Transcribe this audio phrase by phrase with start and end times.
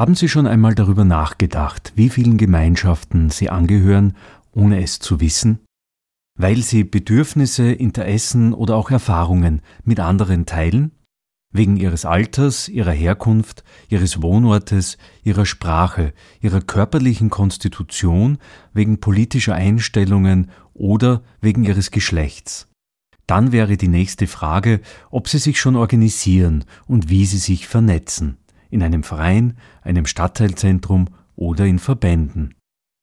[0.00, 4.16] Haben Sie schon einmal darüber nachgedacht, wie vielen Gemeinschaften Sie angehören,
[4.50, 5.60] ohne es zu wissen?
[6.38, 10.92] Weil Sie Bedürfnisse, Interessen oder auch Erfahrungen mit anderen teilen?
[11.52, 18.38] Wegen Ihres Alters, Ihrer Herkunft, Ihres Wohnortes, Ihrer Sprache, Ihrer körperlichen Konstitution,
[18.72, 22.68] wegen politischer Einstellungen oder wegen Ihres Geschlechts?
[23.26, 24.80] Dann wäre die nächste Frage,
[25.10, 28.38] ob Sie sich schon organisieren und wie Sie sich vernetzen.
[28.70, 31.06] In einem Verein, einem Stadtteilzentrum
[31.36, 32.54] oder in Verbänden.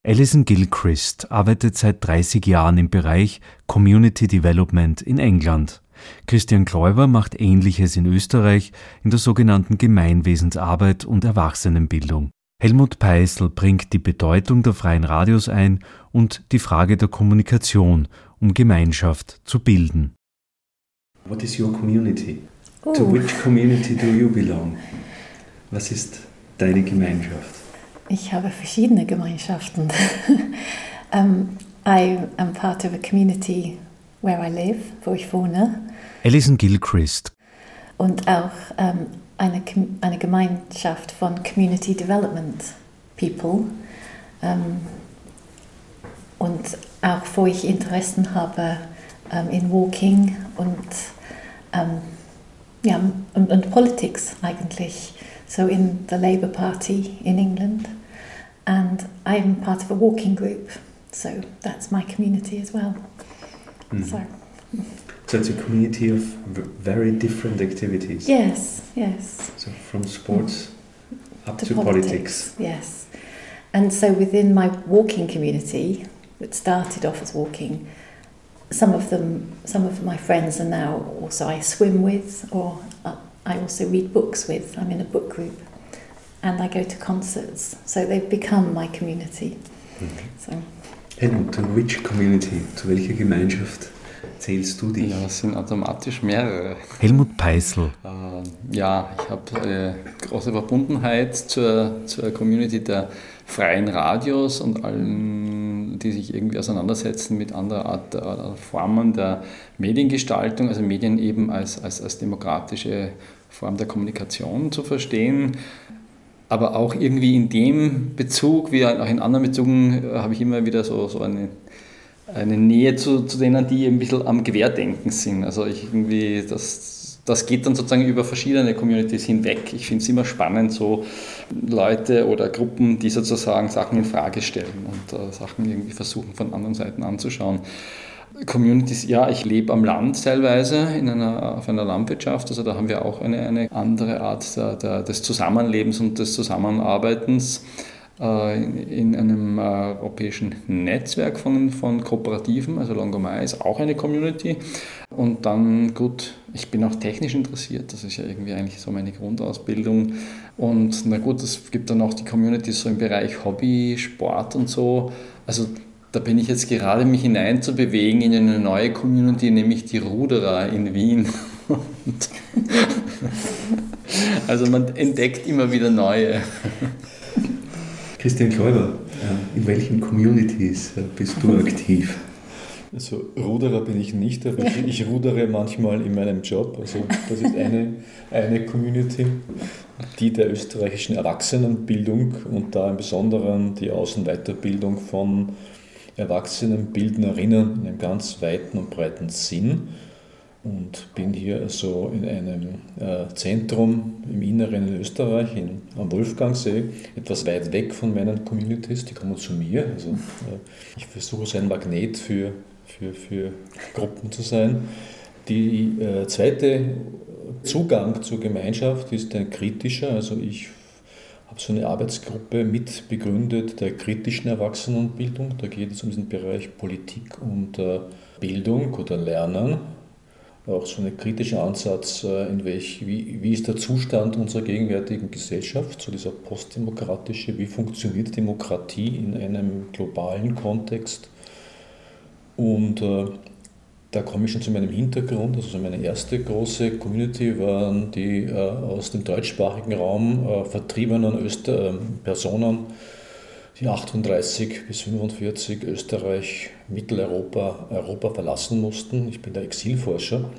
[0.06, 5.82] Alison Gilchrist arbeitet seit 30 Jahren im Bereich Community Development in England.
[6.28, 8.72] Christian Kläuber macht Ähnliches in Österreich
[9.04, 12.32] in der sogenannten Gemeinwesensarbeit und Erwachsenenbildung.
[12.62, 18.08] Helmut Peißl bringt die Bedeutung der freien Radios ein und die Frage der Kommunikation,
[18.40, 20.16] um Gemeinschaft zu bilden.
[21.26, 22.42] What is your community?
[22.86, 22.94] Uh.
[22.94, 24.78] To which community do you belong?
[25.70, 26.20] Was ist
[26.58, 27.56] deine Gemeinschaft?
[28.08, 29.90] Ich habe verschiedene Gemeinschaften.
[31.14, 33.78] um, I am part of a community
[34.22, 35.82] where I live, wo ich wohne.
[36.24, 37.34] Alison Gilchrist.
[37.98, 39.62] Und auch um, eine,
[40.02, 42.64] eine Gemeinschaft von Community Development
[43.18, 43.66] People.
[44.42, 44.80] Um,
[46.40, 48.78] und auch wo ich Interessen habe
[49.52, 50.78] in Walking und
[51.74, 52.02] um,
[52.84, 53.02] ja,
[53.34, 55.14] und, und Politics eigentlich.
[55.48, 57.88] So in the Labour Party in England,
[58.66, 60.70] and I'm part of a walking group,
[61.12, 62.96] so that's my community as well.
[63.90, 64.06] Mm.
[64.06, 64.28] So.
[65.28, 68.30] So it's a community of very different activities.
[68.30, 69.52] Yes, yes.
[69.58, 70.72] So from sports
[71.14, 71.50] mm.
[71.50, 72.52] up to, to politics.
[72.52, 72.56] politics.
[72.60, 73.08] Yes.
[73.74, 76.06] And so within my walking community,
[76.40, 77.88] that started off as walking,
[78.70, 82.84] some of them, some of my friends are now also I swim with, or
[83.48, 84.78] I also read books with.
[84.78, 85.58] I'm in a book group,
[86.44, 87.78] and I go to concerts.
[87.86, 89.58] So they've become my community.
[90.00, 90.10] Mhm.
[90.38, 90.52] So.
[91.18, 93.90] Helmut, to which community, zu welcher Gemeinschaft
[94.38, 95.10] zählst du dich?
[95.10, 96.76] Ja, es sind automatisch mehrere.
[97.00, 97.90] Helmut Peißl.
[98.04, 99.96] Äh, ja, ich habe eine
[100.28, 103.10] große Verbundenheit zur, zur Community der
[103.46, 109.44] freien Radios und allen, die sich irgendwie auseinandersetzen mit anderer Art der Formen der
[109.78, 113.14] Mediengestaltung, also Medien eben als, als, als demokratische
[113.58, 115.58] Form der Kommunikation zu verstehen.
[116.48, 120.66] Aber auch irgendwie in dem Bezug, wie auch in anderen Bezügen, äh, habe ich immer
[120.66, 121.50] wieder so, so eine,
[122.34, 125.44] eine Nähe zu, zu denen, die ein bisschen am Querdenken sind.
[125.44, 129.74] Also ich irgendwie, das, das geht dann sozusagen über verschiedene Communities hinweg.
[129.74, 131.04] Ich finde es immer spannend, so
[131.68, 136.54] Leute oder Gruppen, die sozusagen Sachen in Frage stellen und äh, Sachen irgendwie versuchen von
[136.54, 137.60] anderen Seiten anzuschauen.
[138.46, 142.88] Communities, ja, ich lebe am Land teilweise in einer, auf einer Landwirtschaft, also da haben
[142.88, 147.64] wir auch eine, eine andere Art der, der, des Zusammenlebens und des Zusammenarbeitens
[148.20, 153.96] äh, in, in, einem äh, europäischen Netzwerk von, von Kooperativen, also Longomai ist auch eine
[153.96, 154.58] Community.
[155.10, 159.12] Und dann, gut, ich bin auch technisch interessiert, das ist ja irgendwie eigentlich so meine
[159.12, 160.14] Grundausbildung.
[160.58, 164.70] Und na gut, es gibt dann auch die Communities so im Bereich Hobby, Sport und
[164.70, 165.12] so.
[165.46, 165.68] Also
[166.12, 170.94] da bin ich jetzt gerade mich hineinzubewegen in eine neue Community, nämlich die Ruderer in
[170.94, 171.28] Wien.
[174.48, 176.42] also man entdeckt immer wieder neue.
[178.20, 178.94] Christian Kläuber,
[179.56, 182.18] in welchen Communities bist du aktiv?
[182.94, 186.78] Also Ruderer bin ich nicht, aber ich, ich rudere manchmal in meinem Job.
[186.80, 187.96] Also das ist eine,
[188.32, 189.26] eine Community,
[190.20, 195.50] die der österreichischen Erwachsenenbildung und da im Besonderen die Außenweiterbildung von
[196.18, 199.90] Erwachsenenbildnerinnen in einem ganz weiten und breiten Sinn
[200.64, 206.84] und bin hier also in einem äh, Zentrum im Inneren in Österreich, in, am Wolfgangsee,
[207.16, 209.86] etwas weit weg von meinen Communities, die kommen zu mir.
[209.94, 210.58] Also, äh,
[210.98, 212.52] ich versuche so ein Magnet für,
[212.86, 213.52] für, für
[213.94, 214.82] Gruppen zu sein.
[215.48, 216.82] Die äh, zweite
[217.64, 220.70] Zugang zur Gemeinschaft ist ein kritischer, also ich
[221.58, 225.56] so eine Arbeitsgruppe mit begründet der kritischen Erwachsenenbildung.
[225.58, 228.00] Da geht es um den Bereich Politik und äh,
[228.40, 229.78] Bildung oder Lernen.
[230.66, 235.32] Auch so ein kritischer Ansatz, äh, in welch, wie, wie ist der Zustand unserer gegenwärtigen
[235.32, 241.30] Gesellschaft, so dieser postdemokratische, wie funktioniert Demokratie in einem globalen Kontext.
[242.58, 243.26] Und äh,
[244.18, 245.56] da komme ich schon zu meinem Hintergrund.
[245.58, 251.92] Also meine erste große Community waren die äh, aus dem deutschsprachigen Raum äh, vertriebenen Öster
[251.92, 251.94] äh,
[252.24, 252.88] Personen,
[253.80, 259.30] die 38 bis 45 Österreich, Mitteleuropa, Europa verlassen mussten.
[259.30, 260.50] Ich bin der Exilforscher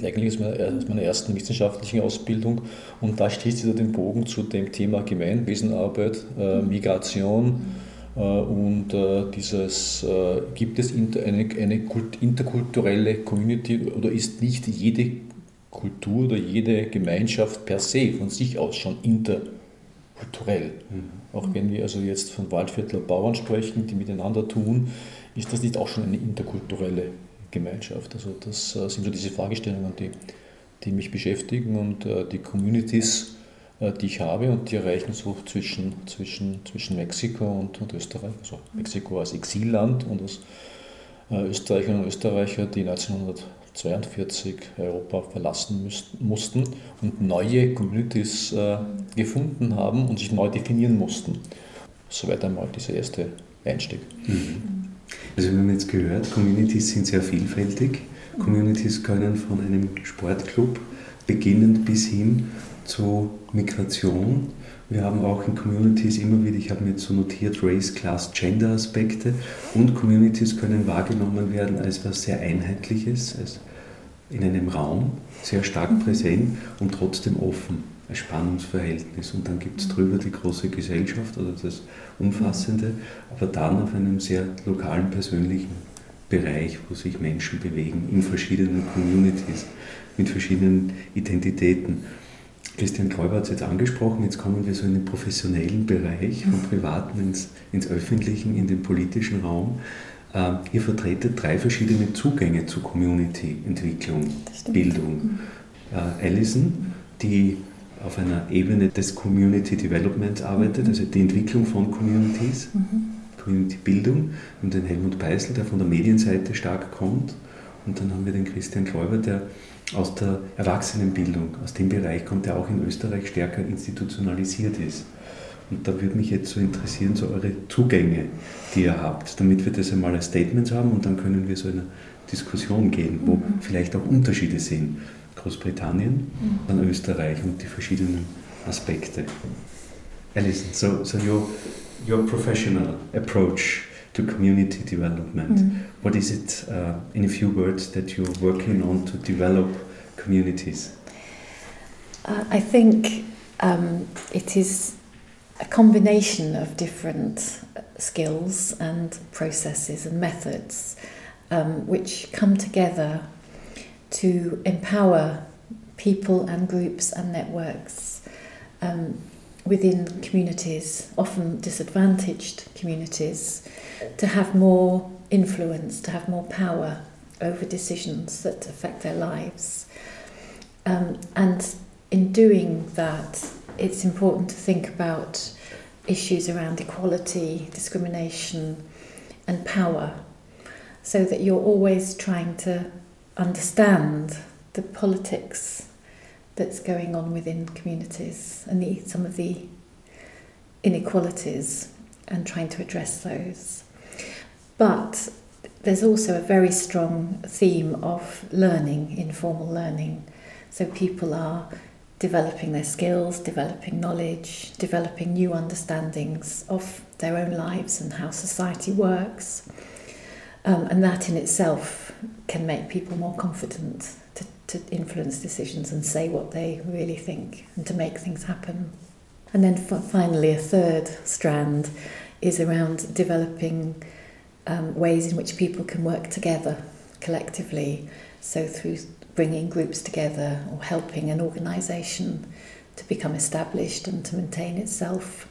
[0.00, 2.62] eigentlich aus meiner ersten wissenschaftlichen Ausbildung.
[3.00, 9.24] Und da schließt wieder den Bogen zu dem Thema Gemeinwesenarbeit, äh, Migration äh, und äh,
[9.34, 11.80] dieses, äh, gibt es eine, eine
[12.20, 15.12] interkulturelle Community oder ist nicht jede
[15.70, 20.72] Kultur oder jede Gemeinschaft per se von sich aus schon interkulturell?
[20.90, 21.22] Mhm.
[21.32, 24.88] Auch wenn wir also jetzt von Waldviertler Bauern sprechen, die miteinander tun,
[25.34, 27.04] ist das nicht auch schon eine interkulturelle
[27.50, 28.14] Gemeinschaft?
[28.14, 30.10] Also das äh, sind so diese Fragestellungen, die,
[30.84, 33.31] die mich beschäftigen und äh, die Communities, äh,
[33.90, 38.32] die ich habe und die erreichen so zwischen, zwischen, zwischen Mexiko und, und Österreich.
[38.40, 40.40] Also Mexiko als Exilland und als
[41.30, 45.90] Österreicherinnen und Österreicher, die 1942 Europa verlassen
[46.20, 46.64] mussten
[47.00, 48.54] und neue Communities
[49.16, 51.38] gefunden haben und sich neu definieren mussten.
[52.08, 53.28] Soweit einmal dieser erste
[53.64, 54.00] Einstieg.
[54.26, 54.82] Mhm.
[55.36, 58.02] Also wir haben jetzt gehört, Communities sind sehr vielfältig.
[58.38, 60.78] Communities können von einem Sportclub
[61.26, 62.50] beginnend bis hin
[62.92, 64.48] zu Migration.
[64.90, 68.32] Wir haben auch in Communities immer wieder, ich habe mir jetzt so notiert, Race, Class,
[68.32, 69.32] Gender Aspekte
[69.74, 73.60] und Communities können wahrgenommen werden als was sehr Einheitliches, als
[74.28, 75.12] in einem Raum,
[75.42, 80.68] sehr stark präsent und trotzdem offen ein Spannungsverhältnis und dann gibt es drüber die große
[80.68, 81.80] Gesellschaft oder das
[82.18, 82.92] Umfassende,
[83.30, 85.70] aber dann auf einem sehr lokalen, persönlichen
[86.28, 89.64] Bereich, wo sich Menschen bewegen in verschiedenen Communities,
[90.18, 92.04] mit verschiedenen Identitäten.
[92.76, 96.62] Christian Kräuber hat es jetzt angesprochen, jetzt kommen wir so in den professionellen Bereich, vom
[96.62, 99.80] Privaten ins, ins Öffentlichen, in den politischen Raum.
[100.34, 104.30] Ähm, ihr vertretet drei verschiedene Zugänge zur Community-Entwicklung,
[104.72, 105.38] Bildung.
[105.92, 107.58] Äh, Alison, die
[108.02, 113.10] auf einer Ebene des Community Development arbeitet, also die Entwicklung von Communities, mhm.
[113.44, 114.30] Community-Bildung
[114.62, 117.34] und den Helmut Beißel, der von der Medienseite stark kommt.
[117.84, 119.42] Und dann haben wir den Christian Kläuber, der
[119.94, 125.04] aus der Erwachsenenbildung, aus dem Bereich kommt, der auch in Österreich stärker institutionalisiert ist.
[125.70, 128.26] Und da würde mich jetzt so interessieren, so eure Zugänge,
[128.74, 131.68] die ihr habt, damit wir das einmal als Statements haben und dann können wir so
[131.68, 131.86] in eine
[132.30, 133.60] Diskussion gehen, wo mhm.
[133.60, 134.98] vielleicht auch Unterschiede sind.
[135.36, 136.58] Großbritannien, mhm.
[136.68, 138.26] dann Österreich und die verschiedenen
[138.68, 139.24] Aspekte.
[140.34, 141.48] Alison, so, so your,
[142.08, 143.82] your professional approach
[144.14, 145.86] to community development, mm.
[146.02, 149.68] what is it, uh, in a few words, that you're working on to develop
[150.16, 150.96] communities?
[152.24, 153.24] Uh, I think
[153.60, 154.96] um, it is
[155.60, 157.60] a combination of different
[157.98, 160.96] skills and processes and methods
[161.50, 163.22] um, which come together
[164.10, 165.44] to empower
[165.96, 168.22] people and groups and networks
[168.80, 169.18] um,
[169.64, 173.68] within communities, often disadvantaged communities,
[174.16, 177.02] to have more influence, to have more power
[177.40, 179.86] over decisions that affect their lives.
[180.84, 181.74] Um, and
[182.10, 183.48] in doing that,
[183.78, 185.52] it's important to think about
[186.06, 188.82] issues around equality, discrimination,
[189.46, 190.18] and power,
[191.02, 192.90] so that you're always trying to
[193.36, 194.36] understand
[194.74, 195.88] the politics
[196.56, 199.66] that's going on within communities and the, some of the
[200.82, 201.92] inequalities
[202.28, 203.84] and trying to address those.
[204.78, 205.28] But
[205.82, 210.24] there's also a very strong theme of learning, informal learning.
[210.70, 211.68] So people are
[212.18, 218.92] developing their skills, developing knowledge, developing new understandings of their own lives and how society
[218.92, 219.68] works.
[220.64, 222.12] Um, and that in itself
[222.46, 224.14] can make people more confident
[224.72, 228.92] to, influence decisions and say what they really think and to make things happen.
[229.52, 231.90] And then finally, a third strand
[232.40, 234.02] is around developing
[234.66, 236.82] um, ways in which people can work together
[237.20, 238.08] collectively.
[238.40, 238.98] So, through
[239.34, 242.52] bringing groups together or helping an organisation
[242.96, 245.48] to become established and to maintain itself.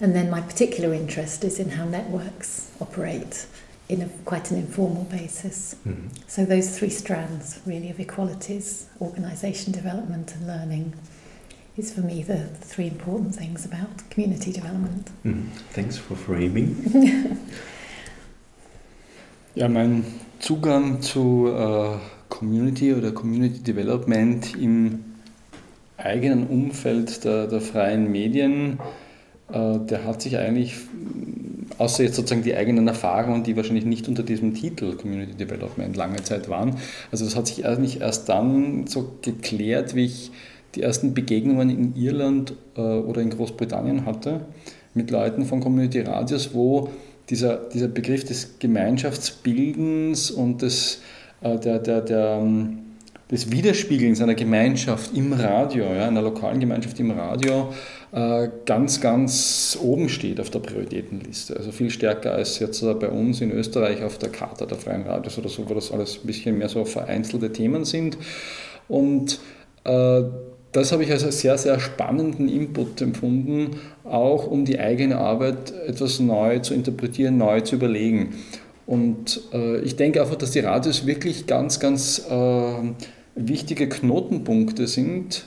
[0.00, 3.46] And then, my particular interest is in how networks operate
[3.88, 5.76] in a, quite an informal basis.
[5.86, 6.08] Mm-hmm.
[6.26, 10.94] So those three strands really of equalities, organisation development and learning
[11.76, 15.10] is for me the, the three important things about community development.
[15.24, 15.48] Mm-hmm.
[15.72, 16.76] Thanks for framing.
[19.54, 20.04] ja, mein
[20.38, 21.98] Zugang zu äh,
[22.28, 25.04] Community oder Community Development im
[25.96, 28.78] eigenen Umfeld der, der freien Medien,
[29.52, 30.74] äh, der hat sich eigentlich
[31.78, 36.22] außer jetzt sozusagen die eigenen Erfahrungen, die wahrscheinlich nicht unter diesem Titel Community Development lange
[36.22, 36.76] Zeit waren.
[37.10, 40.30] Also das hat sich eigentlich erst dann so geklärt, wie ich
[40.74, 44.40] die ersten Begegnungen in Irland äh, oder in Großbritannien hatte
[44.94, 46.88] mit Leuten von Community Radios, wo
[47.30, 51.00] dieser, dieser Begriff des Gemeinschaftsbildens und des,
[51.40, 52.78] äh, der, der, der, ähm,
[53.30, 57.72] des Widerspiegelns einer Gemeinschaft im Radio, ja, einer lokalen Gemeinschaft im Radio,
[58.64, 61.56] ganz, ganz oben steht auf der Prioritätenliste.
[61.56, 65.36] Also viel stärker als jetzt bei uns in Österreich auf der Charta der Freien Radios
[65.36, 68.16] oder so, wo das alles ein bisschen mehr so vereinzelte Themen sind.
[68.86, 69.40] Und
[69.82, 70.22] äh,
[70.74, 76.18] das habe ich als sehr, sehr spannenden Input empfunden, auch um die eigene Arbeit etwas
[76.18, 78.34] neu zu interpretieren, neu zu überlegen.
[78.84, 82.72] Und äh, ich denke einfach, dass die Radios wirklich ganz, ganz äh,
[83.36, 85.46] wichtige Knotenpunkte sind,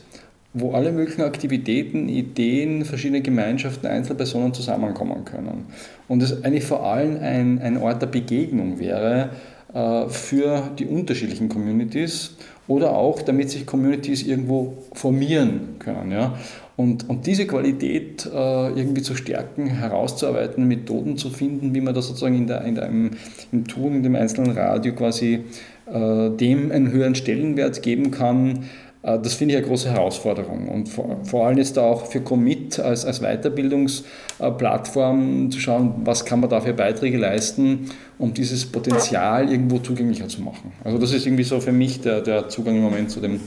[0.59, 5.65] wo alle möglichen Aktivitäten, Ideen, verschiedene Gemeinschaften, Einzelpersonen zusammenkommen können.
[6.07, 9.29] Und es eigentlich vor allem ein, ein Ort der Begegnung wäre
[9.73, 12.35] äh, für die unterschiedlichen Communities
[12.67, 16.11] oder auch damit sich Communities irgendwo formieren können.
[16.11, 16.37] Ja?
[16.75, 22.07] Und, und diese Qualität äh, irgendwie zu stärken, herauszuarbeiten, Methoden zu finden, wie man das
[22.07, 23.11] sozusagen in der, in der, im,
[23.51, 25.43] im Tun, in dem einzelnen Radio quasi
[25.91, 28.65] äh, dem einen höheren Stellenwert geben kann,
[29.03, 30.67] das finde ich eine große Herausforderung.
[30.67, 36.25] Und vor, vor allem ist da auch für Commit als, als Weiterbildungsplattform zu schauen, was
[36.25, 40.71] kann man da für Beiträge leisten, um dieses Potenzial irgendwo zugänglicher zu machen.
[40.83, 43.39] Also das ist irgendwie so für mich der, der Zugang im Moment zu dem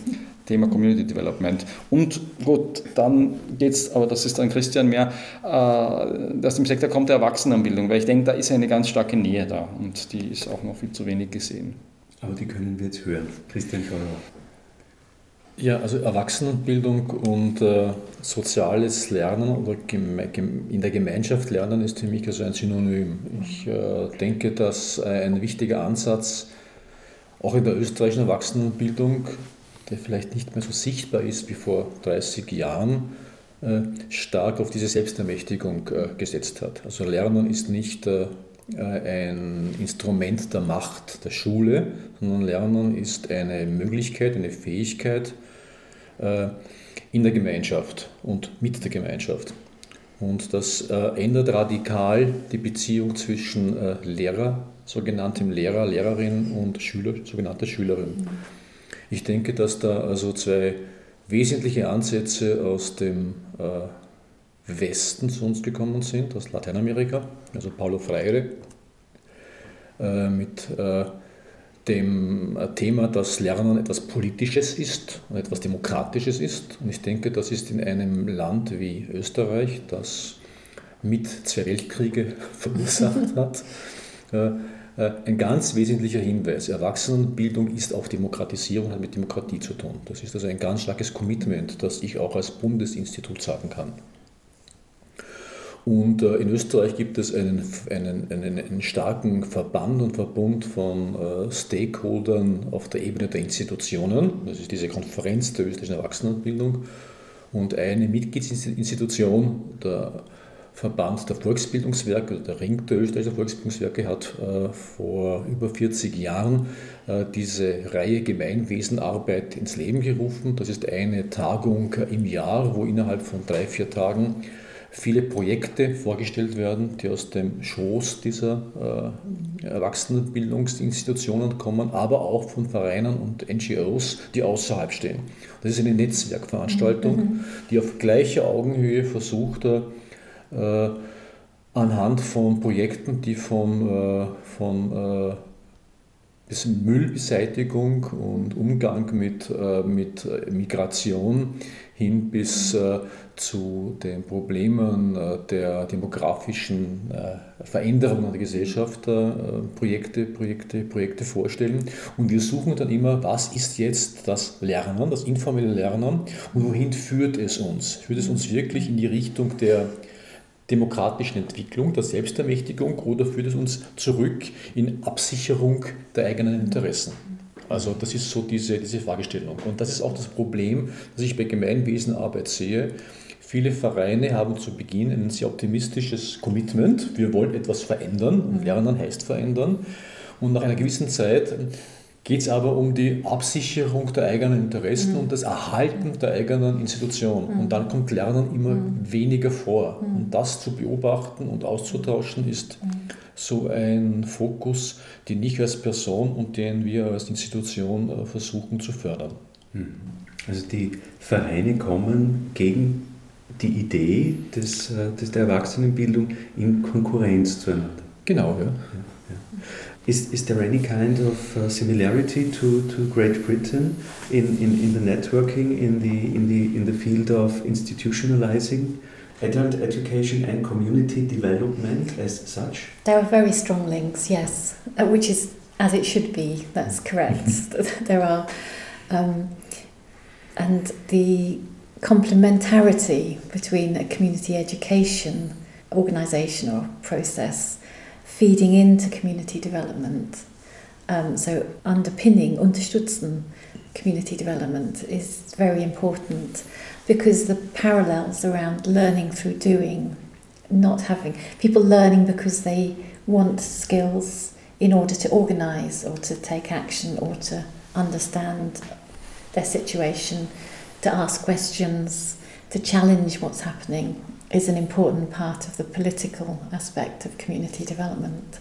[0.47, 1.67] Thema Community Development.
[1.91, 5.13] Und gut, dann geht es, aber das ist dann Christian mehr,
[5.45, 9.17] äh, aus dem Sektor kommt der Erwachsenenbildung, weil ich denke, da ist eine ganz starke
[9.17, 11.75] Nähe da und die ist auch noch viel zu wenig gesehen.
[12.21, 13.29] Aber die können wir jetzt hören.
[13.49, 14.40] Christian Schauer.
[15.61, 22.27] Ja, also Erwachsenenbildung und äh, soziales Lernen oder in der Gemeinschaft lernen ist für mich
[22.27, 23.19] also ein Synonym.
[23.43, 26.49] Ich äh, denke, dass ein wichtiger Ansatz
[27.43, 29.29] auch in der österreichischen Erwachsenenbildung,
[29.91, 33.17] der vielleicht nicht mehr so sichtbar ist wie vor 30 Jahren,
[33.61, 36.81] äh, stark auf diese Selbstermächtigung äh, gesetzt hat.
[36.87, 38.29] Also Lernen ist nicht äh,
[38.79, 41.89] ein Instrument der Macht der Schule,
[42.19, 45.50] sondern Lernen ist eine Möglichkeit, eine Fähigkeit, äh,
[47.13, 49.55] in der Gemeinschaft und mit der Gemeinschaft.
[50.21, 57.15] Und das äh, ändert radikal die Beziehung zwischen äh, Lehrer, sogenanntem Lehrer, Lehrerin und Schüler,
[57.25, 58.19] sogenannte Schülerin.
[58.19, 58.29] Mhm.
[59.09, 60.75] Ich denke, dass da also zwei
[61.27, 63.35] wesentliche Ansätze aus dem
[64.67, 67.23] Westen zu uns gekommen sind, aus Lateinamerika,
[67.53, 68.51] also Paulo Freire
[69.99, 70.69] mit
[71.91, 76.79] dem äh, Thema, dass Lernen etwas Politisches ist und etwas Demokratisches ist.
[76.81, 80.37] Und ich denke, das ist in einem Land wie Österreich, das
[81.03, 83.65] mit zwei Weltkriege verursacht hat,
[84.33, 84.51] äh,
[84.97, 86.69] äh, ein ganz wesentlicher Hinweis.
[86.69, 89.97] Erwachsenenbildung ist auch Demokratisierung, hat mit Demokratie zu tun.
[90.05, 93.93] Das ist also ein ganz starkes Commitment, das ich auch als Bundesinstitut sagen kann.
[95.91, 101.17] Und äh, in Österreich gibt es einen, einen, einen, einen, starken Verband und Verbund von
[101.17, 104.43] äh, Stakeholdern auf der Ebene der Institutionen.
[104.47, 106.85] Das ist diese Konferenz der österreichischen Erwachsenenbildung.
[107.53, 110.23] Und eine Mitgliedsinstitution, der
[110.75, 116.67] Verband der Volksbildungswerke, der Ring der österreichischen Volksbildungswerke, hat äh, vor über 40 Jahren
[117.35, 120.55] diese Reihe Gemeinwesenarbeit ins Leben gerufen.
[120.55, 124.45] Das ist eine Tagung im Jahr, wo innerhalb von drei, vier Tagen
[124.91, 129.13] viele Projekte vorgestellt werden, die aus dem Schoß dieser
[129.63, 135.21] äh, Erwachsenenbildungsinstitutionen kommen, aber auch von Vereinen und NGOs, die außerhalb stehen.
[135.63, 137.41] Das ist eine Netzwerkveranstaltung, mhm.
[137.71, 139.81] die auf gleicher Augenhöhe versucht, äh,
[141.75, 145.37] anhand von Projekten, die von, äh, von
[146.51, 151.55] äh, Müllbeseitigung und Umgang mit, äh, mit Migration
[152.01, 153.01] hin bis äh,
[153.37, 159.33] zu den Problemen äh, der demografischen äh, Veränderungen der Gesellschaft äh,
[159.77, 161.85] Projekte, Projekte, Projekte vorstellen.
[162.17, 166.95] Und wir suchen dann immer, was ist jetzt das Lernen, das informelle Lernen und wohin
[166.95, 167.93] führt es uns?
[167.93, 169.91] Führt es uns wirklich in die Richtung der
[170.71, 175.85] demokratischen Entwicklung, der Selbstermächtigung oder führt es uns zurück in Absicherung
[176.17, 177.13] der eigenen Interessen?
[177.71, 179.57] Also das ist so diese, diese Fragestellung.
[179.65, 182.91] Und das ist auch das Problem, das ich bei Gemeinwesenarbeit sehe.
[183.41, 187.17] Viele Vereine haben zu Beginn ein sehr optimistisches Commitment.
[187.17, 189.87] Wir wollen etwas verändern und Lernen heißt verändern.
[190.41, 191.55] Und nach einer gewissen Zeit
[192.25, 195.21] geht es aber um die Absicherung der eigenen Interessen mhm.
[195.21, 197.53] und das Erhalten der eigenen Institution.
[197.53, 197.61] Mhm.
[197.61, 199.01] Und dann kommt Lernen immer mhm.
[199.11, 200.01] weniger vor.
[200.01, 202.79] Und das zu beobachten und auszutauschen ist
[203.35, 208.93] so ein Fokus, den ich als Person und den wir als Institution äh, versuchen zu
[208.93, 209.33] fördern.
[209.73, 209.95] Mhm.
[210.47, 213.07] Also die Vereine kommen gegen
[213.63, 218.03] die Idee des, äh, des der Erwachsenenbildung in Konkurrenz zueinander.
[218.25, 218.67] Genau, ja.
[218.67, 218.73] ja,
[220.07, 224.93] Is, is there any kind of uh, similarity to, to Great Britain in, in, in
[224.95, 228.99] the networking, in the, in, the, in the field of institutionalizing
[229.43, 232.89] adult education and community development as such?
[233.05, 237.71] There are very strong links, yes, uh, which is as it should be, that's correct.
[238.03, 238.47] there are.
[239.11, 239.57] Um,
[240.57, 241.59] and the
[242.01, 245.57] complementarity between a community education
[245.93, 247.80] organisation or process
[248.37, 250.45] feeding into community development.
[251.09, 253.45] Um, so underpinning, unterstützen
[253.95, 256.65] community development is very important
[257.07, 260.17] because the parallels around learning through doing,
[260.71, 262.97] not having people learning because they
[263.27, 268.81] want skills in order to organise or to take action or to understand
[269.53, 270.49] their situation,
[271.03, 272.39] to ask questions,
[272.71, 278.59] to challenge what's happening is an important part of the political aspect of community development.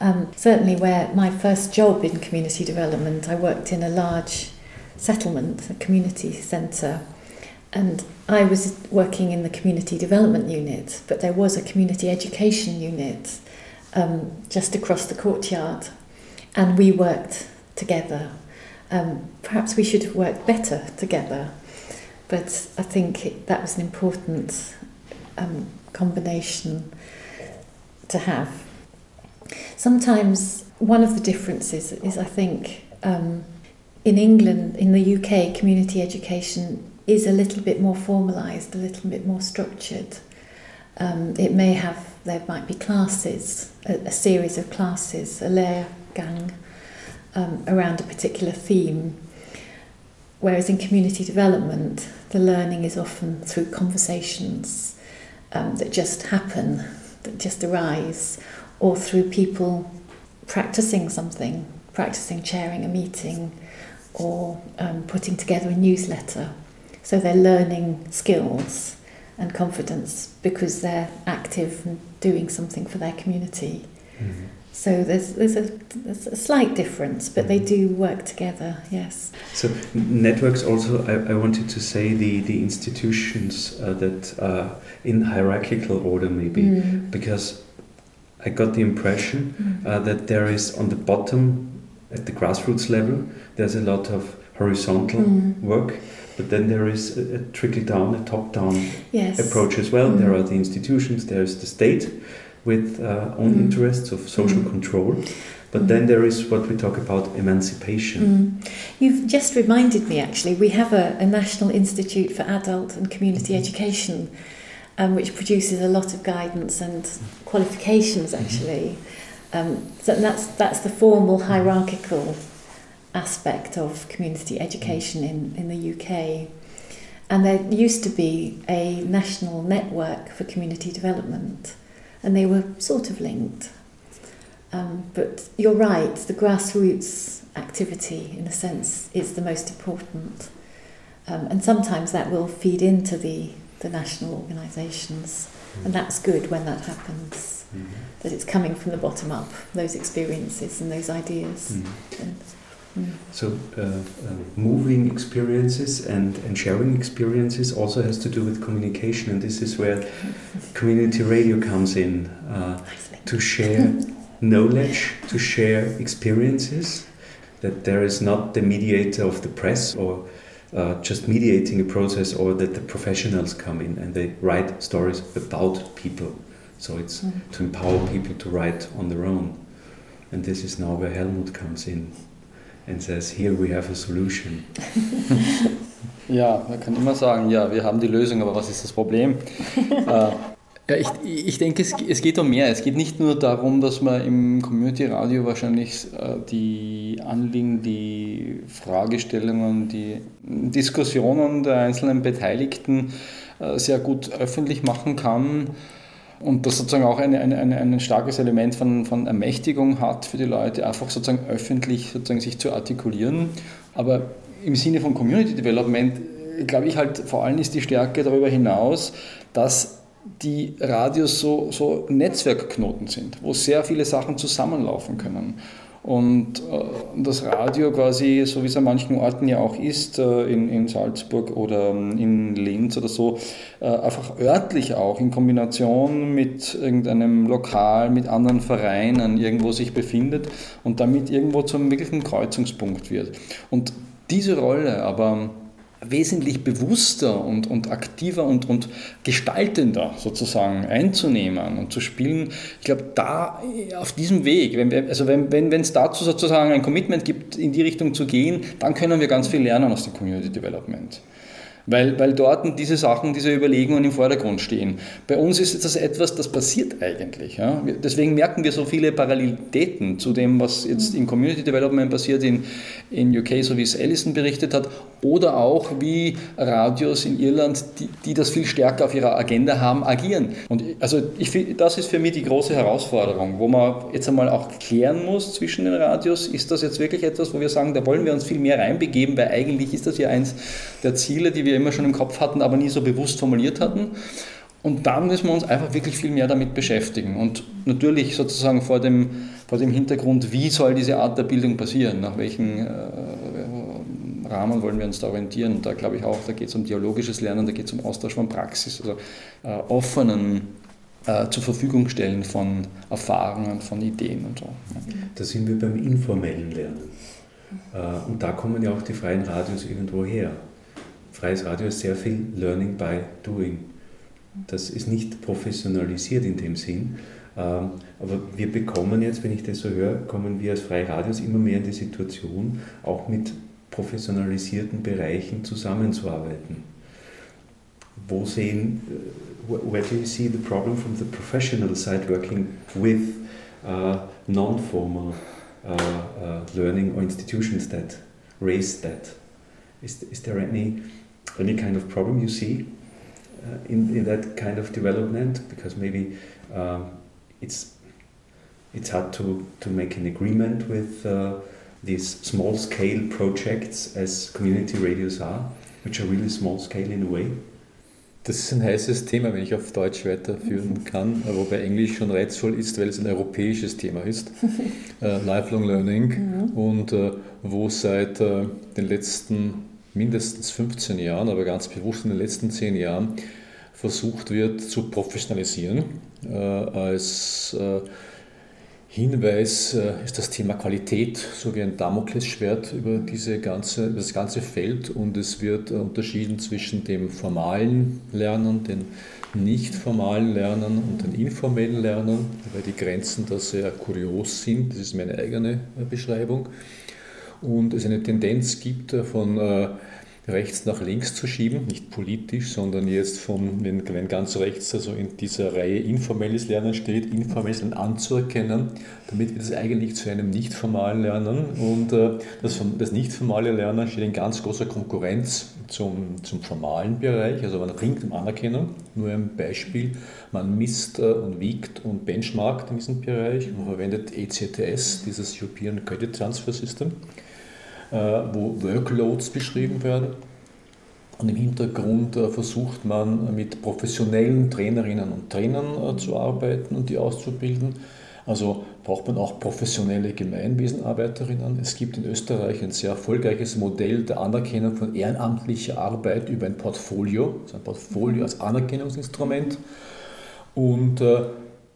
[0.00, 4.50] Um, certainly, where my first job in community development, I worked in a large
[4.96, 7.00] settlement, a community centre,
[7.72, 12.80] and I was working in the community development unit, but there was a community education
[12.80, 13.38] unit
[13.94, 15.88] um, just across the courtyard,
[16.54, 18.32] and we worked together.
[18.90, 21.50] Um, perhaps we should have worked better together,
[22.28, 24.75] but I think it, that was an important
[25.38, 26.92] um, combination
[28.08, 28.64] to have.
[29.76, 33.44] Sometimes one of the differences is, I think, um,
[34.04, 39.10] in England, in the UK, community education is a little bit more formalised, a little
[39.10, 40.18] bit more structured.
[40.98, 46.52] Um, it may have, there might be classes, a, a series of classes, a lehrgang
[47.34, 49.16] um, around a particular theme.
[50.40, 54.96] Whereas in community development, the learning is often through conversations
[55.52, 56.84] um, that just happen,
[57.22, 58.38] that just arise,
[58.80, 59.90] or through people
[60.46, 63.58] practicing something, practicing chairing a meeting,
[64.14, 66.52] or um, putting together a newsletter.
[67.02, 68.96] So they're learning skills
[69.38, 73.86] and confidence because they're active and doing something for their community.
[74.18, 74.46] Mm-hmm.
[74.76, 75.62] So there's there's a,
[75.96, 78.82] there's a slight difference, but they do work together.
[78.90, 79.32] Yes.
[79.54, 81.02] So networks also.
[81.06, 86.62] I, I wanted to say the the institutions uh, that are in hierarchical order maybe
[86.62, 87.10] mm.
[87.10, 87.62] because
[88.44, 89.86] I got the impression mm.
[89.86, 91.80] uh, that there is on the bottom
[92.12, 95.60] at the grassroots level there's a lot of horizontal mm.
[95.60, 95.94] work
[96.36, 99.38] but then there is a, a trickle down a top down yes.
[99.38, 100.38] approach as well there mm.
[100.38, 102.08] are the institutions there's the state
[102.66, 103.60] with uh, own mm.
[103.60, 104.70] interests of social mm.
[104.70, 105.14] control.
[105.70, 105.88] But mm.
[105.88, 108.60] then there is what we talk about emancipation.
[108.98, 113.54] You've just reminded me actually, we have a, a National Institute for Adult and Community
[113.54, 113.62] mm-hmm.
[113.62, 114.36] Education,
[114.98, 117.08] um, which produces a lot of guidance and
[117.44, 118.98] qualifications actually.
[119.52, 122.34] Um, so that's, that's the formal hierarchical
[123.14, 126.50] aspect of community education in, in the UK.
[127.30, 131.74] And there used to be a national network for community development
[132.22, 133.70] and they were sort of linked.
[134.72, 140.50] Um, but you're right, the grassroots activity, in a sense, is the most important.
[141.28, 145.48] Um, and sometimes that will feed into the, the national organisations,
[145.84, 147.64] and that's good when that happens.
[147.74, 147.86] Mm-hmm.
[148.20, 151.72] That it's coming from the bottom up, those experiences and those ideas.
[151.72, 152.22] Mm-hmm.
[152.22, 152.36] And,
[153.30, 154.00] so, uh, uh,
[154.56, 159.76] moving experiences and, and sharing experiences also has to do with communication, and this is
[159.76, 160.08] where
[160.72, 162.82] community radio comes in uh,
[163.26, 163.92] to share
[164.40, 167.06] knowledge, to share experiences.
[167.60, 170.28] That there is not the mediator of the press or
[170.74, 175.20] uh, just mediating a process, or that the professionals come in and they write stories
[175.36, 176.34] about people.
[176.78, 177.32] So, it's mm.
[177.52, 179.58] to empower people to write on their own.
[180.32, 182.12] And this is now where Helmut comes in
[182.86, 184.64] and says, here we have a solution.
[186.28, 189.36] ja, man kann immer sagen, ja, wir haben die Lösung, aber was ist das Problem?
[190.06, 190.30] äh,
[190.88, 192.68] ja, ich, ich denke, es, es geht um mehr.
[192.68, 198.60] Es geht nicht nur darum, dass man im Community Radio wahrscheinlich äh, die Anliegen, die
[198.68, 203.12] Fragestellungen, die Diskussionen der einzelnen Beteiligten
[203.58, 205.70] äh, sehr gut öffentlich machen kann
[206.40, 210.36] und das sozusagen auch eine, eine, eine, ein starkes Element von, von Ermächtigung hat für
[210.36, 213.48] die Leute, einfach sozusagen öffentlich sozusagen sich zu artikulieren.
[213.94, 214.30] Aber
[214.64, 216.20] im Sinne von Community Development
[216.66, 219.12] glaube ich halt vor allem ist die Stärke darüber hinaus,
[219.52, 220.02] dass
[220.42, 225.60] die Radios so, so Netzwerkknoten sind, wo sehr viele Sachen zusammenlaufen können.
[226.06, 226.84] Und äh,
[227.16, 230.86] das Radio quasi, so wie es an manchen Orten ja auch ist, äh, in, in
[230.86, 233.38] Salzburg oder ähm, in Linz oder so,
[233.80, 240.48] äh, einfach örtlich auch in Kombination mit irgendeinem Lokal, mit anderen Vereinen irgendwo sich befindet
[240.84, 243.32] und damit irgendwo zum wirklichen Kreuzungspunkt wird.
[243.70, 243.92] Und
[244.30, 245.50] diese Rolle aber
[246.00, 248.88] wesentlich bewusster und, und aktiver und, und
[249.24, 252.50] gestaltender sozusagen einzunehmen und zu spielen.
[252.80, 253.62] Ich glaube, da
[253.96, 257.72] auf diesem Weg, wenn wir, also wenn wenn es dazu sozusagen ein Commitment gibt, in
[257.72, 261.20] die Richtung zu gehen, dann können wir ganz viel lernen aus dem Community Development
[261.86, 264.98] weil, weil dort diese Sachen, diese Überlegungen im Vordergrund stehen.
[265.26, 267.56] Bei uns ist das etwas, das passiert eigentlich.
[267.58, 267.82] Ja?
[268.02, 272.64] Deswegen merken wir so viele Parallelitäten zu dem, was jetzt im Community Development passiert in,
[273.10, 274.88] in UK, so wie es Allison berichtet hat,
[275.22, 280.04] oder auch wie Radios in Irland, die, die das viel stärker auf ihrer Agenda haben,
[280.04, 280.50] agieren.
[280.68, 284.68] Und also ich, das ist für mich die große Herausforderung, wo man jetzt einmal auch
[284.78, 288.24] klären muss zwischen den Radios, ist das jetzt wirklich etwas, wo wir sagen, da wollen
[288.24, 290.54] wir uns viel mehr reinbegeben, weil eigentlich ist das ja eins
[291.02, 294.12] der Ziele, die wir immer schon im Kopf hatten, aber nie so bewusst formuliert hatten.
[294.82, 297.36] Und dann müssen wir uns einfach wirklich viel mehr damit beschäftigen.
[297.36, 299.30] Und natürlich sozusagen vor dem,
[299.66, 302.90] vor dem Hintergrund, wie soll diese Art der Bildung passieren, nach welchen äh,
[304.48, 305.76] Rahmen wollen wir uns da orientieren.
[305.76, 308.04] Und da glaube ich auch, da geht es um dialogisches Lernen, da geht es um
[308.04, 309.16] Austausch von Praxis, also
[309.64, 310.68] äh, offenen
[311.26, 314.68] äh, zur Verfügung stellen von Erfahrungen, von Ideen und so.
[315.34, 317.10] Da sind wir beim informellen Lernen.
[317.92, 320.52] Äh, und da kommen ja auch die freien Radios irgendwo her.
[321.38, 323.80] Freies Radio ist sehr viel Learning by Doing.
[324.68, 327.16] Das ist nicht professionalisiert in dem Sinn,
[327.58, 331.40] ähm, aber wir bekommen jetzt, wenn ich das so höre, kommen wir als Freie Radios
[331.40, 333.52] immer mehr in die Situation, auch mit
[333.90, 336.84] professionalisierten Bereichen zusammenzuarbeiten.
[338.28, 339.02] Wo sehen,
[339.68, 343.20] uh, where do you see the problem from the professional side working with
[343.86, 345.34] uh, non-formal
[345.84, 348.16] uh, uh, learning or institutions that
[348.58, 349.34] raise that?
[350.02, 351.02] Is, is there any
[351.58, 352.86] any kind of problem you see
[353.64, 355.68] uh, in, in that kind of development?
[355.68, 356.36] Because maybe
[356.74, 357.10] um,
[357.60, 357.96] it's
[358.94, 361.54] it's hard to, to make an agreement with uh,
[362.02, 365.68] these small scale projects as community radios are,
[366.04, 367.50] which are really small scale in a way.
[368.44, 372.78] Das ist ein heißes Thema, wenn ich auf Deutsch weiterführen kann, wobei Englisch schon reizvoll
[372.78, 374.52] ist, weil es ein europäisches Thema ist.
[375.20, 376.70] äh, Lifelong Learning mhm.
[376.78, 377.32] und äh,
[377.64, 379.74] wo seit äh, den letzten
[380.16, 383.34] mindestens 15 Jahren, aber ganz bewusst in den letzten 10 Jahren
[383.92, 386.04] versucht wird zu professionalisieren.
[386.44, 388.00] Äh, als äh,
[389.08, 394.60] Hinweis äh, ist das Thema Qualität so wie ein Damoklesschwert über, diese ganze, das ganze
[394.60, 399.06] Feld und es wird unterschieden zwischen dem formalen Lernen, den
[399.54, 404.92] nicht formalen Lernen und den informellen Lernen, weil die Grenzen da sehr kurios sind.
[404.92, 406.68] Das ist meine eigene Beschreibung
[407.62, 409.88] und es eine Tendenz gibt äh, von äh,
[410.48, 415.12] rechts nach links zu schieben, nicht politisch, sondern jetzt von, wenn, wenn ganz rechts also
[415.12, 418.90] in dieser Reihe informelles Lernen steht, informelles Lernen anzuerkennen,
[419.28, 423.72] damit wird es eigentlich zu einem nicht formalen Lernen und äh, das, das nicht formale
[423.72, 428.90] Lernen steht in ganz großer Konkurrenz zum, zum formalen Bereich, also man ringt um Anerkennung,
[429.16, 430.12] nur ein Beispiel,
[430.52, 436.32] man misst und wiegt und benchmarkt in diesem Bereich, man verwendet ECTS, dieses European Credit
[436.32, 437.08] Transfer System.
[437.08, 437.45] äh,
[438.10, 440.28] wo Workloads beschrieben werden.
[441.38, 447.10] Und im Hintergrund äh, versucht man mit professionellen Trainerinnen und Trainern äh, zu arbeiten und
[447.10, 447.96] die auszubilden.
[448.46, 451.78] Also braucht man auch professionelle Gemeinwesenarbeiterinnen.
[451.82, 456.76] Es gibt in Österreich ein sehr erfolgreiches Modell der Anerkennung von ehrenamtlicher Arbeit über ein
[456.76, 459.78] Portfolio, also ein Portfolio als Anerkennungsinstrument.
[460.76, 461.20] Und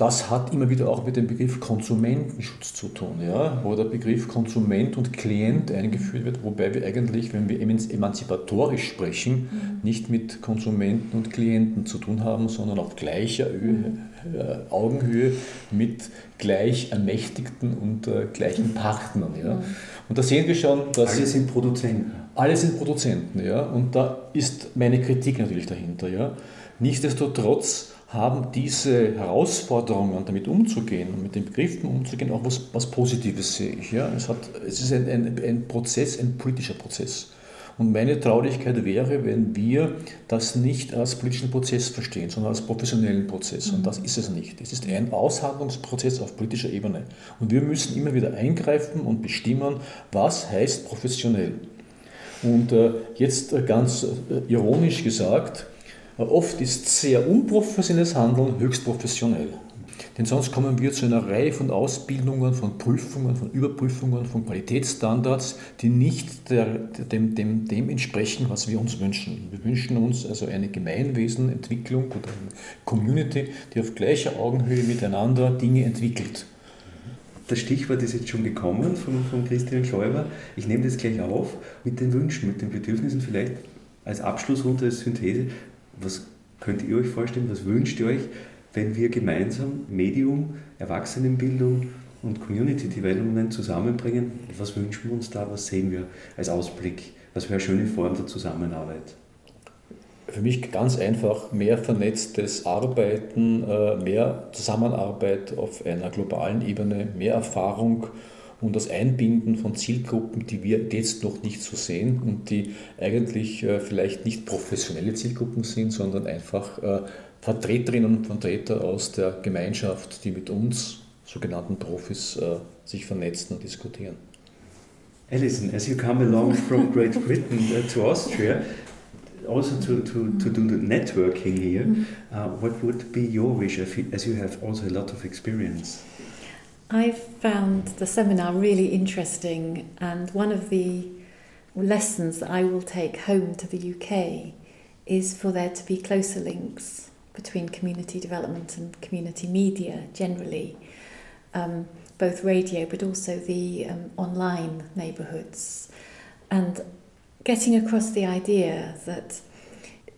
[0.01, 4.29] das hat immer wieder auch mit dem Begriff Konsumentenschutz zu tun, ja, wo der Begriff
[4.29, 9.81] Konsument und Klient eingeführt wird, wobei wir eigentlich, wenn wir emanzipatorisch sprechen, mhm.
[9.83, 13.99] nicht mit Konsumenten und Klienten zu tun haben, sondern auf gleicher Höhe,
[14.33, 15.33] äh, Augenhöhe
[15.71, 16.09] mit
[16.39, 19.35] gleich Ermächtigten und äh, gleichen Partnern.
[19.39, 19.57] Ja.
[19.57, 19.65] Mhm.
[20.09, 21.15] Und da sehen wir schon, dass.
[21.15, 22.13] Alle sind Produzenten.
[22.35, 23.61] Alle sind Produzenten, ja.
[23.61, 26.33] Und da ist meine Kritik natürlich dahinter, ja.
[26.79, 33.55] Nichtsdestotrotz haben diese Herausforderungen, damit umzugehen und mit den Begriffen umzugehen, auch was, was Positives
[33.55, 33.93] sehe ich.
[33.93, 34.09] Ja?
[34.15, 37.29] Es, hat, es ist ein, ein, ein Prozess, ein politischer Prozess.
[37.79, 39.95] Und meine Traurigkeit wäre, wenn wir
[40.29, 43.71] das nicht als politischen Prozess verstehen, sondern als professionellen Prozess.
[43.71, 44.61] Und das ist es nicht.
[44.61, 47.05] Es ist ein Aushandlungsprozess auf politischer Ebene.
[47.39, 49.77] Und wir müssen immer wieder eingreifen und bestimmen,
[50.13, 51.55] was heißt professionell.
[52.43, 55.67] Und äh, jetzt äh, ganz äh, ironisch gesagt,
[56.29, 59.49] Oft ist sehr unprofessionelles Handeln höchst professionell.
[60.19, 65.59] Denn sonst kommen wir zu einer Reihe von Ausbildungen, von Prüfungen, von Überprüfungen, von Qualitätsstandards,
[65.81, 69.49] die nicht der, dem, dem, dem entsprechen, was wir uns wünschen.
[69.51, 72.51] Wir wünschen uns also eine Gemeinwesenentwicklung oder eine
[72.85, 76.45] Community, die auf gleicher Augenhöhe miteinander Dinge entwickelt.
[77.49, 80.27] Das Stichwort ist jetzt schon gekommen von, von Christian Schäuber.
[80.57, 83.21] Ich nehme das gleich auf mit den Wünschen, mit den Bedürfnissen.
[83.21, 83.53] Vielleicht
[84.05, 85.47] als Abschlussrunde, als Synthese.
[86.03, 86.27] Was
[86.61, 87.49] könnt ihr euch vorstellen?
[87.51, 88.29] Was wünscht ihr euch
[88.73, 91.89] wenn wir gemeinsam Medium, Erwachsenenbildung
[92.23, 94.33] und Community Development zusammenbringen.
[94.59, 95.47] Was wünschen wir uns da?
[95.51, 96.05] Was sehen wir
[96.37, 97.13] als Ausblick?
[97.35, 99.15] Was wäre eine schöne Form der Zusammenarbeit?
[100.29, 107.35] Für mich ganz einfach mehr vernetztes Arbeiten, äh, mehr Zusammenarbeit auf einer globalen Ebene, mehr
[107.35, 108.07] Erfahrung
[108.61, 113.63] und das Einbinden von Zielgruppen, die wir jetzt noch nicht so sehen und die eigentlich
[113.63, 117.01] äh, vielleicht nicht professionelle Zielgruppen sind, sondern einfach äh,
[117.41, 123.63] Vertreterinnen und Vertreter aus der Gemeinschaft, die mit uns, sogenannten Profis, äh, sich vernetzen und
[123.63, 124.17] diskutieren.
[125.31, 128.63] Alison, as you come along from Great Britain uh, to Austria,
[129.49, 132.05] also to, to, to do the networking here, mm-hmm.
[132.35, 136.03] uh, what would be your wish as you have also a lot of experience?
[136.93, 141.09] I found the seminar really interesting, and one of the
[141.77, 144.55] lessons that I will take home to the UK
[145.07, 150.77] is for there to be closer links between community development and community media generally,
[151.55, 155.93] um, both radio but also the um, online neighbourhoods,
[156.51, 156.81] and
[157.45, 159.41] getting across the idea that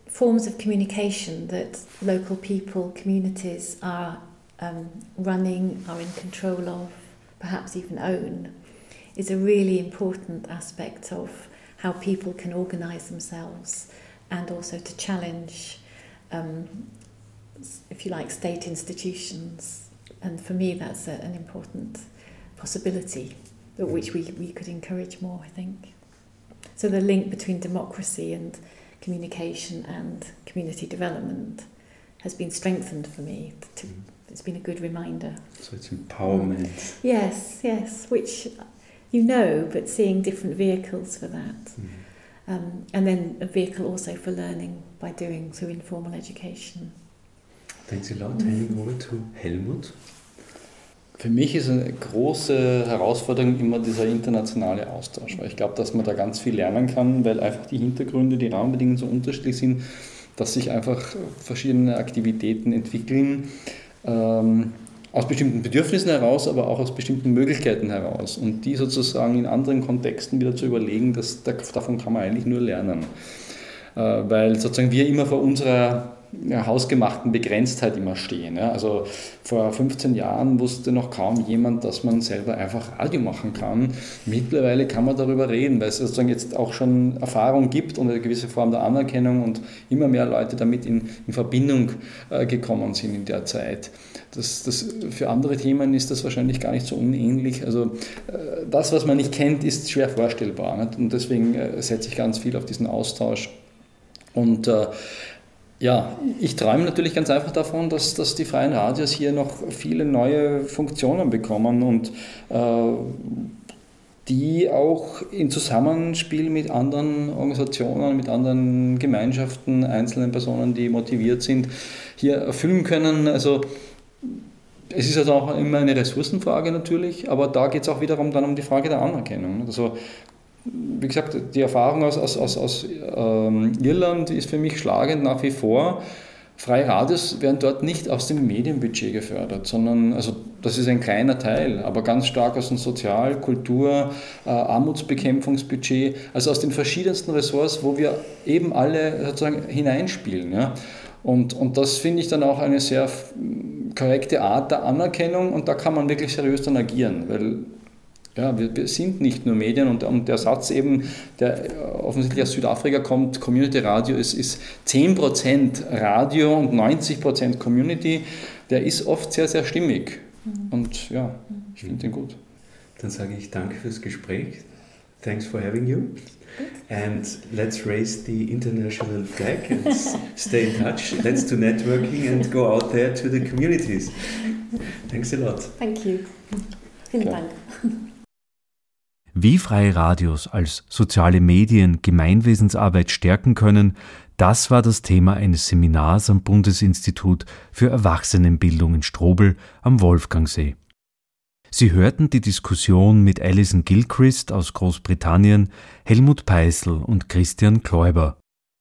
[0.06, 4.22] forms of communication that local people, communities are
[4.62, 6.92] um, running, are in control of,
[7.38, 8.54] perhaps even own,
[9.16, 11.48] is a really important aspect of
[11.78, 13.92] how people can organise themselves
[14.30, 15.78] and also to challenge
[16.30, 16.86] um,
[17.90, 19.88] if you like, state institutions.
[20.22, 21.98] And for me, that's a, an important
[22.56, 23.36] possibility,
[23.76, 25.94] but which we, we could encourage more, I think.
[26.76, 28.58] So the link between democracy and
[29.00, 31.64] communication and community development
[32.18, 33.54] has been strengthened for me.
[33.76, 34.00] To, mm.
[34.32, 35.36] It's been a good reminder.
[35.60, 36.98] So it's empowerment.
[37.02, 38.48] Yes, yes, which
[39.12, 41.64] you know, but seeing different vehicles for that.
[41.78, 41.88] Mm.
[42.48, 46.92] Um, and then a vehicle also for learning by doing through informal education.
[47.86, 48.40] Thanks a lot.
[48.40, 49.92] Handing over to Helmut.
[51.18, 56.04] Für mich ist eine große Herausforderung immer dieser internationale Austausch, weil ich glaube, dass man
[56.04, 59.82] da ganz viel lernen kann, weil einfach die Hintergründe, die Rahmenbedingungen so unterschiedlich sind,
[60.36, 61.00] dass sich einfach
[61.38, 63.50] verschiedene Aktivitäten entwickeln.
[64.04, 64.72] Ähm,
[65.12, 68.38] aus bestimmten Bedürfnissen heraus, aber auch aus bestimmten Möglichkeiten heraus.
[68.38, 72.60] Und die sozusagen in anderen Kontexten wieder zu überlegen, das, davon kann man eigentlich nur
[72.60, 73.04] lernen.
[73.94, 76.16] Äh, weil sozusagen wir immer vor unserer
[76.50, 78.56] hausgemachten Begrenztheit immer stehen.
[78.56, 78.72] Ja.
[78.72, 79.06] Also
[79.42, 83.90] vor 15 Jahren wusste noch kaum jemand, dass man selber einfach Radio machen kann.
[84.24, 88.20] Mittlerweile kann man darüber reden, weil es sozusagen jetzt auch schon Erfahrung gibt und eine
[88.20, 91.90] gewisse Form der Anerkennung und immer mehr Leute damit in, in Verbindung
[92.30, 93.90] äh, gekommen sind in der Zeit.
[94.34, 97.64] Das, das, für andere Themen ist das wahrscheinlich gar nicht so unähnlich.
[97.66, 97.92] Also
[98.28, 100.78] äh, das, was man nicht kennt, ist schwer vorstellbar.
[100.78, 100.96] Nicht?
[100.96, 103.50] Und deswegen äh, setze ich ganz viel auf diesen Austausch.
[104.34, 104.86] Und äh,
[105.82, 110.04] ja, ich träume natürlich ganz einfach davon, dass, dass die freien Radios hier noch viele
[110.04, 112.12] neue Funktionen bekommen und
[112.50, 112.92] äh,
[114.28, 121.66] die auch in Zusammenspiel mit anderen Organisationen, mit anderen Gemeinschaften, einzelnen Personen, die motiviert sind,
[122.14, 123.26] hier erfüllen können.
[123.26, 123.62] Also
[124.90, 128.44] es ist also auch immer eine Ressourcenfrage natürlich, aber da geht es auch wiederum dann
[128.44, 129.64] um die Frage der Anerkennung.
[129.66, 129.98] Also
[130.64, 135.42] wie gesagt, die Erfahrung aus, aus, aus, aus ähm, Irland ist für mich schlagend nach
[135.42, 136.02] wie vor.
[136.56, 141.38] Freie Radios werden dort nicht aus dem Medienbudget gefördert, sondern, also das ist ein kleiner
[141.38, 144.12] Teil, aber ganz stark aus dem Sozial-, Kultur-,
[144.46, 150.52] äh, Armutsbekämpfungsbudget, also aus den verschiedensten Ressorts, wo wir eben alle sozusagen hineinspielen.
[150.52, 150.74] Ja.
[151.24, 153.08] Und, und das finde ich dann auch eine sehr
[153.98, 157.56] korrekte Art der Anerkennung und da kann man wirklich seriös dann agieren, weil
[158.36, 162.52] ja, wir, wir, sind nicht nur Medien und, und, der Satz eben, der offensichtlich aus
[162.52, 168.22] Südafrika kommt, Community Radio ist, ist 10% Radio und 90% Community,
[168.70, 170.20] der ist oft sehr, sehr stimmig.
[170.44, 170.52] Mhm.
[170.70, 171.34] Und ja,
[171.74, 172.36] ich finde den gut.
[173.00, 174.62] Dann sage ich danke fürs Gespräch.
[175.20, 175.98] Thanks for having you.
[176.88, 179.94] And let's raise the international flag and
[180.36, 181.14] stay in touch.
[181.22, 184.10] Let's do networking and go out there to the communities.
[185.08, 185.60] Thanks a lot.
[185.78, 186.20] Thank you.
[187.10, 187.50] Vielen Dank.
[189.34, 193.96] Wie freie Radios als soziale Medien Gemeinwesensarbeit stärken können,
[194.36, 200.74] Das war das Thema eines Seminars am Bundesinstitut für Erwachsenenbildung in Strobel am Wolfgangsee.
[201.70, 205.70] Sie hörten die Diskussion mit Alison Gilchrist aus Großbritannien,
[206.04, 208.41] Helmut Peißl und Christian Kläuber.